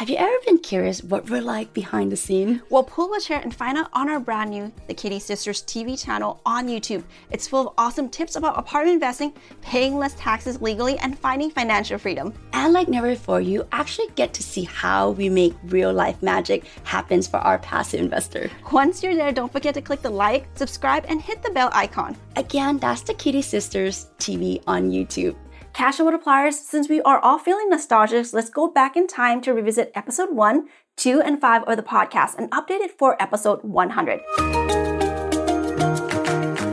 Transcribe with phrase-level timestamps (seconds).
[0.00, 2.62] Have you ever been curious what we're like behind the scene?
[2.70, 6.02] Well, pull a chair and find out on our brand new The Kitti Sisters TV
[6.02, 7.04] channel on YouTube.
[7.30, 11.98] It's full of awesome tips about apartment investing, paying less taxes legally, and finding financial
[11.98, 12.32] freedom.
[12.54, 16.64] And like never before, you actually get to see how we make real life magic
[16.84, 18.50] happens for our passive investor.
[18.72, 22.16] Once you're there, don't forget to click the like, subscribe, and hit the bell icon.
[22.36, 25.36] Again, that's The Kitti Sisters TV on YouTube.
[25.80, 29.90] Cash multipliers, since we are all feeling nostalgic, let's go back in time to revisit
[29.94, 34.20] episode 1, 2, and 5 of the podcast and update it for episode 100.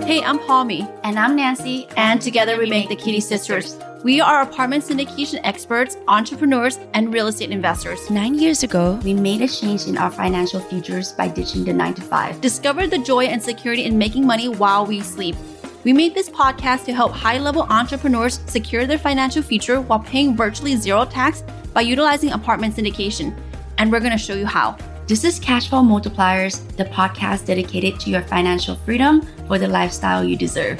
[0.05, 0.85] Hey, I'm Palmy.
[1.05, 1.87] And I'm Nancy.
[1.95, 3.77] And together we make the Kitti Sisters.
[4.03, 8.09] We are apartment syndication experts, entrepreneurs, and real estate investors.
[8.09, 11.93] Nine years ago, we made a change in our financial futures by ditching the 9
[11.93, 12.41] to 5.
[12.41, 15.37] Discovered the joy and security in making money while we sleep.
[15.87, 20.35] We made this podcast to help high level entrepreneurs secure their financial future while paying
[20.35, 23.33] virtually zero tax by utilizing apartment syndication.
[23.77, 24.75] And we're going to show you how.
[25.07, 30.35] This is Cashflow Multipliers, the podcast dedicated to your financial freedom for the lifestyle you
[30.35, 30.77] deserve.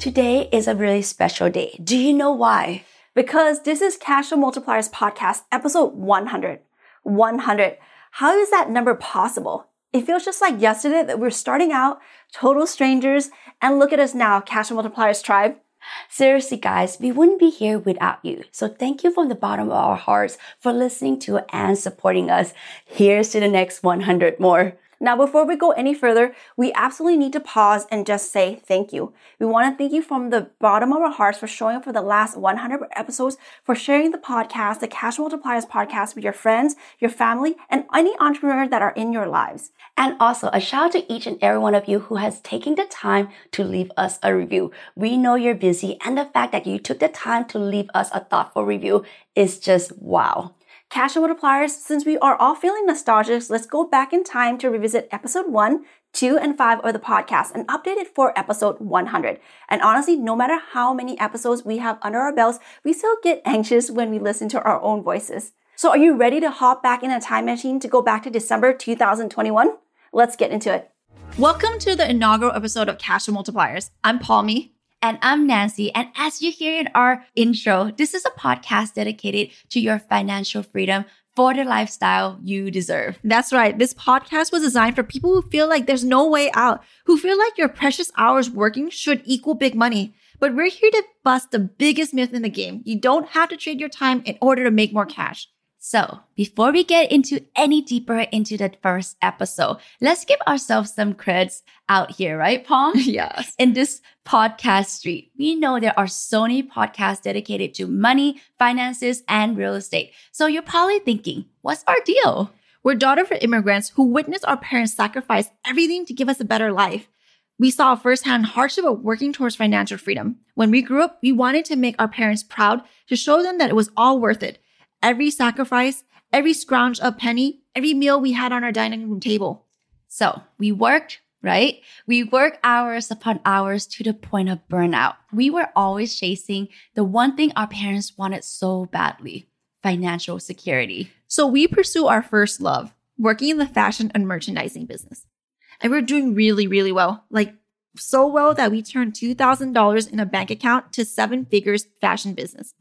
[0.00, 1.78] Today is a really special day.
[1.84, 2.82] Do you know why?
[3.14, 6.58] Because this is Cashflow Multipliers podcast, episode 100.
[7.04, 7.78] 100.
[8.10, 9.67] How is that number possible?
[9.92, 11.98] It feels just like yesterday that we're starting out
[12.32, 13.30] total strangers
[13.62, 15.56] and look at us now, Cash Multipliers tribe.
[16.10, 18.44] Seriously, guys, we wouldn't be here without you.
[18.50, 22.52] So thank you from the bottom of our hearts for listening to and supporting us.
[22.84, 24.76] Here's to the next 100 more.
[25.00, 28.92] Now, before we go any further, we absolutely need to pause and just say thank
[28.92, 29.12] you.
[29.38, 31.92] We want to thank you from the bottom of our hearts for showing up for
[31.92, 36.74] the last 100 episodes, for sharing the podcast, the Cash Multipliers podcast with your friends,
[36.98, 39.70] your family, and any entrepreneur that are in your lives.
[39.96, 42.74] And also a shout out to each and every one of you who has taken
[42.74, 44.72] the time to leave us a review.
[44.96, 48.10] We know you're busy and the fact that you took the time to leave us
[48.12, 49.04] a thoughtful review
[49.34, 50.54] is just wow.
[50.90, 55.06] Cash multipliers, since we are all feeling nostalgic, let's go back in time to revisit
[55.12, 55.84] episode 1,
[56.14, 59.38] 2, and 5 of the podcast and update it for episode 100.
[59.68, 63.42] And honestly, no matter how many episodes we have under our belts, we still get
[63.44, 65.52] anxious when we listen to our own voices.
[65.76, 68.30] So are you ready to hop back in a time machine to go back to
[68.30, 69.76] December 2021?
[70.14, 70.90] Let's get into it.
[71.38, 73.90] Welcome to the inaugural episode of Cash Multipliers.
[74.02, 74.72] I'm Palmy.
[75.00, 75.94] And I'm Nancy.
[75.94, 80.64] And as you hear in our intro, this is a podcast dedicated to your financial
[80.64, 81.04] freedom
[81.36, 83.16] for the lifestyle you deserve.
[83.22, 83.78] That's right.
[83.78, 87.38] This podcast was designed for people who feel like there's no way out, who feel
[87.38, 90.14] like your precious hours working should equal big money.
[90.40, 92.82] But we're here to bust the biggest myth in the game.
[92.84, 95.48] You don't have to trade your time in order to make more cash.
[95.80, 101.14] So before we get into any deeper into the first episode, let's give ourselves some
[101.14, 102.94] creds out here, right, Palm?
[102.96, 103.54] yes.
[103.58, 109.22] In this podcast street, we know there are so many podcasts dedicated to money, finances,
[109.28, 110.12] and real estate.
[110.32, 112.50] So you're probably thinking, what's our deal?
[112.82, 116.72] We're daughter of immigrants who witnessed our parents sacrifice everything to give us a better
[116.72, 117.08] life.
[117.60, 120.38] We saw firsthand hardship of working towards financial freedom.
[120.54, 123.70] When we grew up, we wanted to make our parents proud to show them that
[123.70, 124.58] it was all worth it
[125.02, 129.66] every sacrifice, every scrounge of penny, every meal we had on our dining room table.
[130.08, 131.80] So we worked, right?
[132.06, 135.16] We worked hours upon hours to the point of burnout.
[135.32, 139.48] We were always chasing the one thing our parents wanted so badly
[139.82, 141.10] financial security.
[141.28, 145.26] So we pursue our first love, working in the fashion and merchandising business.
[145.80, 147.24] And we're doing really, really well.
[147.30, 147.54] Like
[147.96, 152.74] so well that we turned $2,000 in a bank account to seven figures fashion business.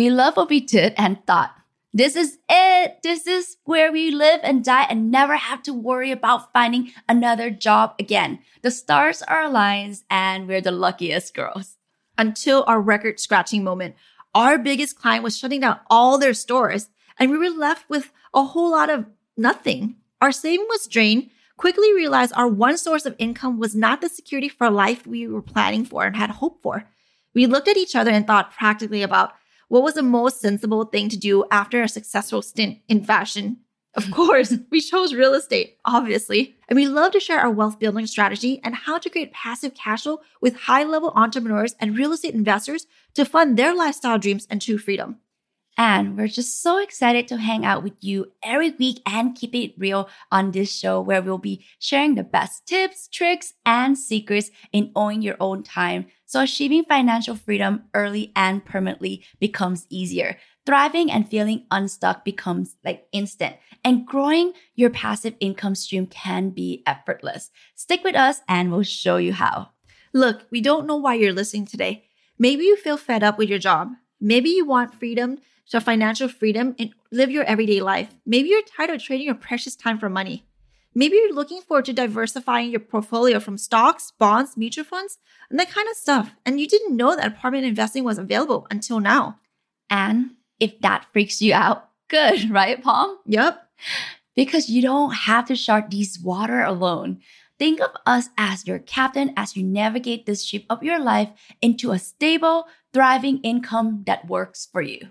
[0.00, 1.54] We love what we did and thought,
[1.92, 3.02] this is it.
[3.02, 7.50] This is where we live and die and never have to worry about finding another
[7.50, 8.38] job again.
[8.62, 11.76] The stars are aligned and we're the luckiest girls.
[12.16, 13.94] Until our record scratching moment,
[14.34, 16.88] our biggest client was shutting down all their stores
[17.18, 19.04] and we were left with a whole lot of
[19.36, 19.96] nothing.
[20.22, 21.28] Our saving was drained.
[21.58, 25.42] Quickly realized our one source of income was not the security for life we were
[25.42, 26.88] planning for and had hoped for.
[27.34, 29.34] We looked at each other and thought practically about
[29.70, 33.58] what was the most sensible thing to do after a successful stint in fashion?
[33.94, 34.12] Of mm.
[34.12, 36.56] course, we chose real estate, obviously.
[36.68, 40.02] And we love to share our wealth building strategy and how to create passive cash
[40.02, 44.60] flow with high level entrepreneurs and real estate investors to fund their lifestyle dreams and
[44.60, 45.18] true freedom.
[45.76, 49.78] And we're just so excited to hang out with you every week and keep it
[49.78, 54.92] real on this show where we'll be sharing the best tips, tricks, and secrets in
[54.94, 60.36] owning your own time so achieving financial freedom early and permanently becomes easier.
[60.64, 66.84] Thriving and feeling unstuck becomes like instant, and growing your passive income stream can be
[66.86, 67.50] effortless.
[67.74, 69.70] Stick with us and we'll show you how.
[70.14, 72.04] Look, we don't know why you're listening today.
[72.38, 73.88] Maybe you feel fed up with your job.
[74.20, 75.38] Maybe you want freedom
[75.70, 78.10] to financial freedom and live your everyday life.
[78.26, 80.44] Maybe you're tired of trading your precious time for money.
[80.94, 85.18] Maybe you're looking forward to diversifying your portfolio from stocks, bonds, mutual funds,
[85.48, 86.32] and that kind of stuff.
[86.44, 89.38] And you didn't know that apartment investing was available until now.
[89.88, 93.18] And if that freaks you out, good, right, Palm?
[93.26, 93.64] Yep.
[94.34, 97.20] Because you don't have to chart these water alone.
[97.58, 101.28] Think of us as your captain as you navigate this ship of your life
[101.62, 105.08] into a stable, thriving income that works for you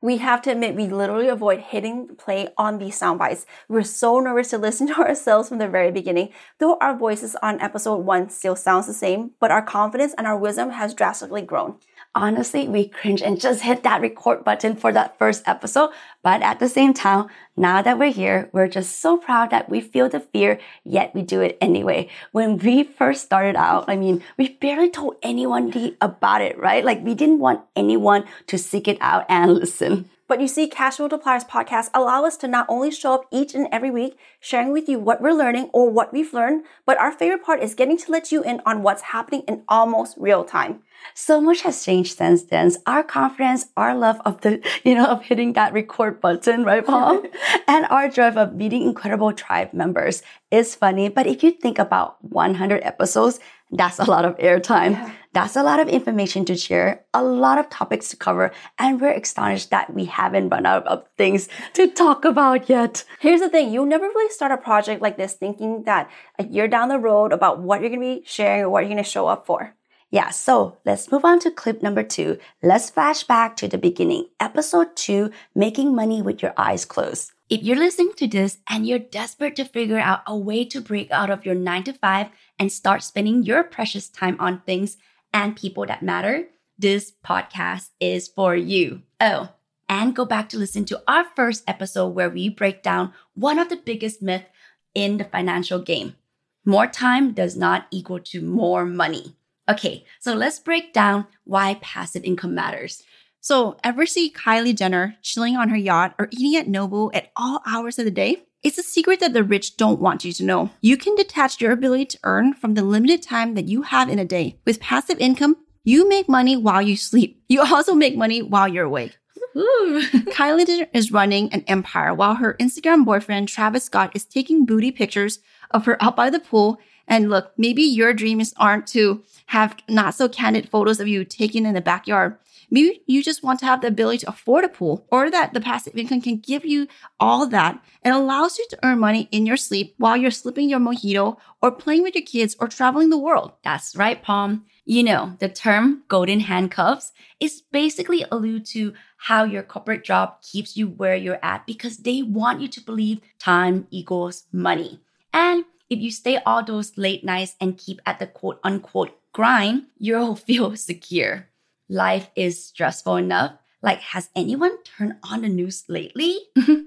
[0.00, 3.46] we have to admit we literally avoid hitting play on these sound bites.
[3.68, 6.30] We're so nervous to listen to ourselves from the very beginning.
[6.58, 10.36] Though our voices on episode one still sounds the same, but our confidence and our
[10.36, 11.76] wisdom has drastically grown
[12.16, 15.90] honestly, we cringe and just hit that record button for that first episode.
[16.22, 19.80] But at the same time, now that we're here, we're just so proud that we
[19.80, 22.08] feel the fear, yet we do it anyway.
[22.32, 26.84] When we first started out, I mean, we barely told anyone about it, right?
[26.84, 30.08] Like we didn't want anyone to seek it out and listen.
[30.28, 33.68] But you see, Cash Multipliers podcast allow us to not only show up each and
[33.70, 37.44] every week, sharing with you what we're learning or what we've learned, but our favorite
[37.44, 40.82] part is getting to let you in on what's happening in almost real time.
[41.14, 42.72] So much has changed since then.
[42.86, 47.24] Our confidence, our love of the, you know, of hitting that record button, right, Palm?
[47.68, 51.08] and our drive of meeting incredible tribe members is funny.
[51.08, 53.40] But if you think about 100 episodes,
[53.70, 54.92] that's a lot of airtime.
[54.92, 55.12] Yeah.
[55.32, 59.12] That's a lot of information to share, a lot of topics to cover, and we're
[59.12, 63.04] astonished that we haven't run out of things to talk about yet.
[63.20, 66.68] Here's the thing, you'll never really start a project like this thinking that a year
[66.68, 69.44] down the road about what you're gonna be sharing or what you're gonna show up
[69.44, 69.74] for.
[70.16, 72.38] Yeah, so let's move on to clip number two.
[72.62, 77.32] Let's flash back to the beginning, episode two, making money with your eyes closed.
[77.50, 81.10] If you're listening to this and you're desperate to figure out a way to break
[81.10, 82.28] out of your nine to five
[82.58, 84.96] and start spending your precious time on things
[85.34, 86.46] and people that matter,
[86.78, 89.02] this podcast is for you.
[89.20, 89.50] Oh,
[89.86, 93.68] and go back to listen to our first episode where we break down one of
[93.68, 94.46] the biggest myths
[94.94, 96.16] in the financial game.
[96.64, 99.36] More time does not equal to more money.
[99.68, 103.02] Okay, so let's break down why passive income matters.
[103.40, 107.62] So, ever see Kylie Jenner chilling on her yacht or eating at Nobu at all
[107.66, 108.42] hours of the day?
[108.62, 110.70] It's a secret that the rich don't want you to know.
[110.80, 114.18] You can detach your ability to earn from the limited time that you have in
[114.18, 114.58] a day.
[114.64, 117.40] With passive income, you make money while you sleep.
[117.48, 119.16] You also make money while you're awake.
[119.56, 124.90] Kylie Jenner is running an empire while her Instagram boyfriend Travis Scott is taking booty
[124.90, 125.38] pictures
[125.70, 126.78] of her out by the pool.
[127.08, 131.66] And look, maybe your dreams aren't to have not so candid photos of you taken
[131.66, 132.36] in the backyard.
[132.70, 135.60] Maybe you just want to have the ability to afford a pool or that the
[135.60, 136.88] passive income can give you
[137.20, 140.80] all that and allows you to earn money in your sleep while you're slipping your
[140.80, 143.52] mojito or playing with your kids or traveling the world.
[143.62, 144.64] That's right, Palm.
[144.84, 150.76] You know, the term golden handcuffs is basically allude to how your corporate job keeps
[150.76, 155.00] you where you're at because they want you to believe time equals money.
[155.32, 159.84] And if you stay all those late nights and keep at the quote unquote grind,
[159.98, 161.48] you'll feel secure.
[161.88, 163.52] Life is stressful enough.
[163.82, 166.38] Like, has anyone turned on the news lately?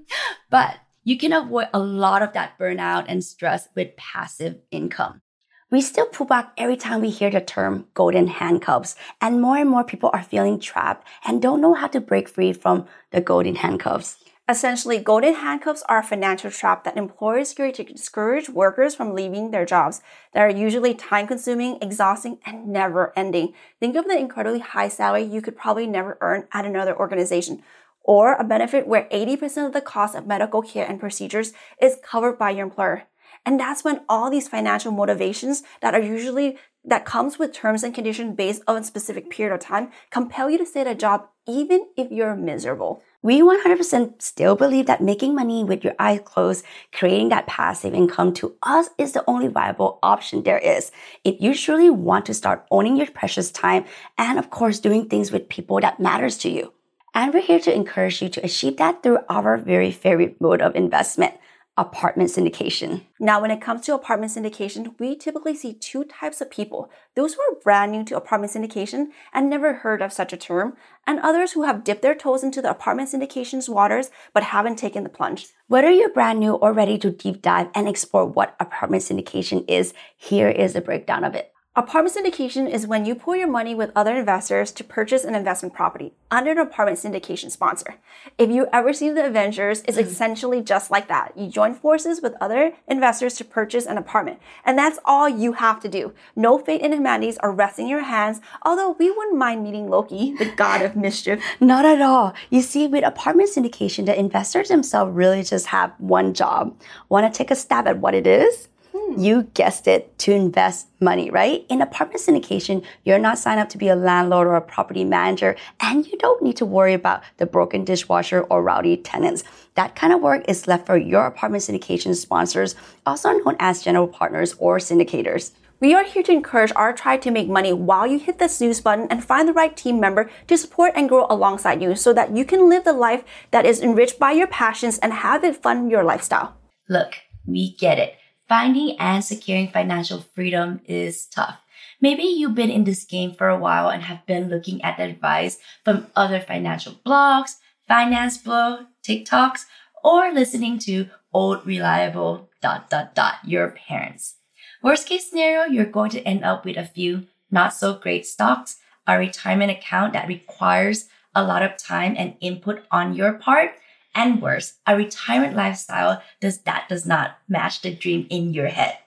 [0.50, 5.22] but you can avoid a lot of that burnout and stress with passive income.
[5.70, 9.70] We still pull back every time we hear the term golden handcuffs, and more and
[9.70, 13.54] more people are feeling trapped and don't know how to break free from the golden
[13.54, 14.16] handcuffs.
[14.50, 19.52] Essentially, golden handcuffs are a financial trap that employers create to discourage workers from leaving
[19.52, 20.02] their jobs
[20.32, 23.54] that are usually time consuming, exhausting, and never ending.
[23.78, 27.62] Think of the incredibly high salary you could probably never earn at another organization,
[28.02, 32.36] or a benefit where 80% of the cost of medical care and procedures is covered
[32.36, 33.04] by your employer.
[33.46, 37.94] And that's when all these financial motivations that are usually that comes with terms and
[37.94, 41.28] conditions based on a specific period of time compel you to stay at a job
[41.46, 43.00] even if you're miserable.
[43.22, 48.32] We 100% still believe that making money with your eyes closed, creating that passive income
[48.34, 50.90] to us is the only viable option there is.
[51.22, 53.84] If you truly want to start owning your precious time
[54.16, 56.72] and of course doing things with people that matters to you.
[57.14, 60.74] And we're here to encourage you to achieve that through our very favorite mode of
[60.74, 61.34] investment,
[61.76, 63.06] apartment syndication.
[63.18, 67.34] Now, when it comes to apartment syndication, we typically see two types of people those
[67.34, 71.20] who are brand new to apartment syndication and never heard of such a term, and
[71.20, 75.08] others who have dipped their toes into the apartment syndication's waters but haven't taken the
[75.08, 75.48] plunge.
[75.68, 79.94] Whether you're brand new or ready to deep dive and explore what apartment syndication is,
[80.16, 81.52] here is a breakdown of it.
[81.76, 85.72] Apartment syndication is when you pool your money with other investors to purchase an investment
[85.72, 87.94] property under an apartment syndication sponsor.
[88.36, 91.38] If you ever see the Avengers, it's essentially just like that.
[91.38, 94.40] You join forces with other investors to purchase an apartment.
[94.64, 96.12] And that's all you have to do.
[96.34, 100.34] No fate and humanities are resting in your hands, although we wouldn't mind meeting Loki,
[100.34, 101.40] the god of mischief.
[101.60, 102.34] Not at all.
[102.50, 106.76] You see, with apartment syndication, the investors themselves really just have one job.
[107.08, 108.69] Want to take a stab at what it is?
[109.10, 109.22] Mm.
[109.22, 111.64] You guessed it, to invest money, right?
[111.68, 115.56] In apartment syndication, you're not signed up to be a landlord or a property manager,
[115.80, 119.42] and you don't need to worry about the broken dishwasher or rowdy tenants.
[119.74, 122.74] That kind of work is left for your apartment syndication sponsors,
[123.04, 125.52] also known as general partners or syndicators.
[125.80, 128.82] We are here to encourage our tribe to make money while you hit the snooze
[128.82, 132.36] button and find the right team member to support and grow alongside you so that
[132.36, 135.90] you can live the life that is enriched by your passions and have it fund
[135.90, 136.54] your lifestyle.
[136.90, 137.14] Look,
[137.46, 138.19] we get it.
[138.50, 141.60] Finding and securing financial freedom is tough.
[142.00, 145.58] Maybe you've been in this game for a while and have been looking at advice
[145.84, 149.66] from other financial blogs, finance blog, TikToks,
[150.02, 154.34] or listening to old reliable dot dot dot your parents.
[154.82, 158.78] Worst case scenario, you're going to end up with a few not so great stocks,
[159.06, 163.70] a retirement account that requires a lot of time and input on your part,
[164.14, 168.98] and worse, a retirement lifestyle does that does not match the dream in your head.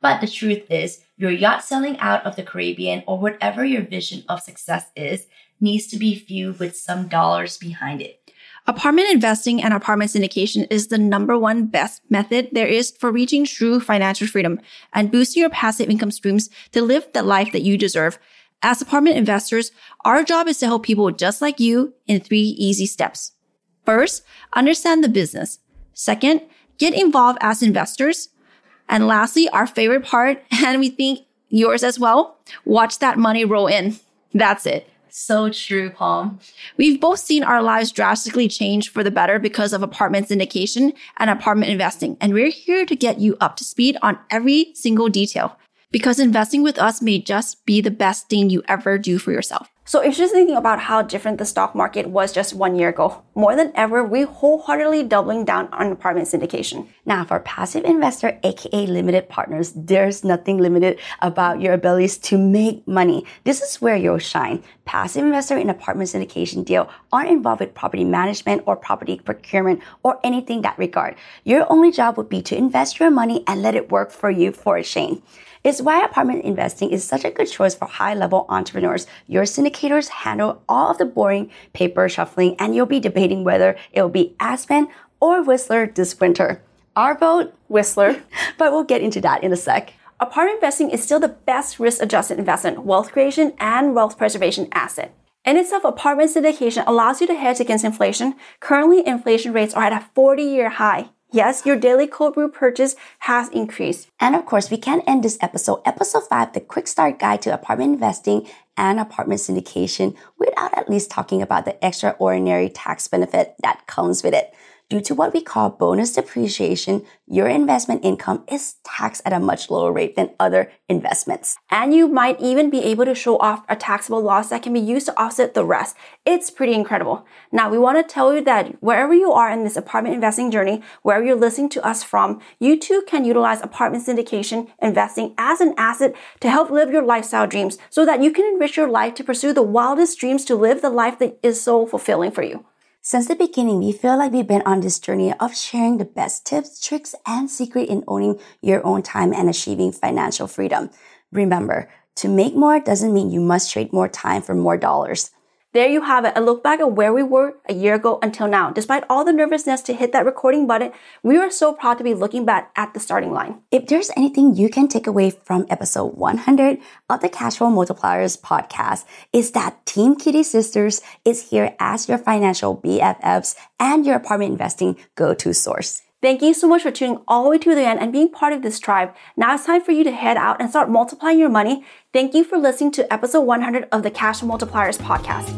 [0.00, 4.24] But the truth is, your yacht selling out of the Caribbean or whatever your vision
[4.28, 5.26] of success is
[5.60, 8.20] needs to be viewed with some dollars behind it.
[8.66, 13.44] Apartment investing and apartment syndication is the number one best method there is for reaching
[13.44, 14.60] true financial freedom
[14.92, 18.18] and boosting your passive income streams to live the life that you deserve.
[18.62, 19.72] As apartment investors,
[20.04, 23.32] our job is to help people just like you in three easy steps.
[23.90, 25.58] First, understand the business.
[25.94, 26.42] Second,
[26.78, 28.28] get involved as investors.
[28.88, 33.66] And lastly, our favorite part, and we think yours as well, watch that money roll
[33.66, 33.98] in.
[34.32, 34.88] That's it.
[35.08, 36.38] So true, Palm.
[36.76, 41.28] We've both seen our lives drastically change for the better because of apartment syndication and
[41.28, 42.16] apartment investing.
[42.20, 45.58] And we're here to get you up to speed on every single detail
[45.90, 49.70] because investing with us may just be the best thing you ever do for yourself.
[49.90, 53.22] So if you're thinking about how different the stock market was just one year ago,
[53.34, 56.86] more than ever, we wholeheartedly doubling down on apartment syndication.
[57.04, 62.86] Now, for passive investor, aka limited partners, there's nothing limited about your abilities to make
[62.86, 63.26] money.
[63.42, 64.62] This is where you'll shine.
[64.84, 70.20] Passive investor in apartment syndication deal aren't involved with property management or property procurement or
[70.22, 71.16] anything that regard.
[71.42, 74.52] Your only job would be to invest your money and let it work for you
[74.52, 75.20] for a chain.
[75.62, 79.06] It's why apartment investing is such a good choice for high level entrepreneurs.
[79.26, 84.00] Your syndicators handle all of the boring paper shuffling and you'll be debating whether it
[84.00, 84.88] will be Aspen
[85.20, 86.62] or Whistler this winter.
[86.96, 88.22] Our vote, Whistler.
[88.58, 89.92] but we'll get into that in a sec.
[90.18, 95.14] Apartment investing is still the best risk adjusted investment, wealth creation, and wealth preservation asset.
[95.44, 98.34] In itself, apartment syndication allows you to hedge against inflation.
[98.60, 101.10] Currently, inflation rates are at a 40 year high.
[101.32, 104.08] Yes, your daily cold brew purchase has increased.
[104.18, 107.54] And of course, we can't end this episode, episode 5, the quick start guide to
[107.54, 113.86] apartment investing and apartment syndication, without at least talking about the extraordinary tax benefit that
[113.86, 114.52] comes with it.
[114.90, 119.70] Due to what we call bonus depreciation, your investment income is taxed at a much
[119.70, 121.56] lower rate than other investments.
[121.70, 124.80] And you might even be able to show off a taxable loss that can be
[124.80, 125.94] used to offset the rest.
[126.26, 127.24] It's pretty incredible.
[127.52, 130.82] Now, we want to tell you that wherever you are in this apartment investing journey,
[131.02, 135.72] wherever you're listening to us from, you too can utilize apartment syndication investing as an
[135.78, 139.22] asset to help live your lifestyle dreams so that you can enrich your life to
[139.22, 142.64] pursue the wildest dreams to live the life that is so fulfilling for you.
[143.10, 146.46] Since the beginning, we feel like we've been on this journey of sharing the best
[146.46, 150.90] tips, tricks, and secret in owning your own time and achieving financial freedom.
[151.32, 151.90] Remember,
[152.22, 155.32] to make more doesn't mean you must trade more time for more dollars.
[155.72, 158.48] There you have it, a look back at where we were a year ago until
[158.48, 158.72] now.
[158.72, 160.90] Despite all the nervousness to hit that recording button,
[161.22, 163.60] we are so proud to be looking back at the starting line.
[163.70, 169.04] If there's anything you can take away from episode 100 of the Cashflow Multipliers podcast,
[169.32, 174.96] is that Team Kitti Sisters is here as your financial BFFs and your apartment investing
[175.14, 176.02] go-to source.
[176.22, 178.52] Thank you so much for tuning all the way to the end and being part
[178.52, 179.14] of this tribe.
[179.36, 181.84] Now it's time for you to head out and start multiplying your money.
[182.12, 185.48] Thank you for listening to episode 100 of the Cash Multipliers podcast.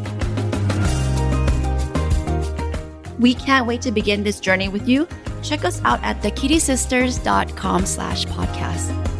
[3.19, 5.07] We can't wait to begin this journey with you.
[5.43, 9.12] check us out at thekittisisters.com slash podcast.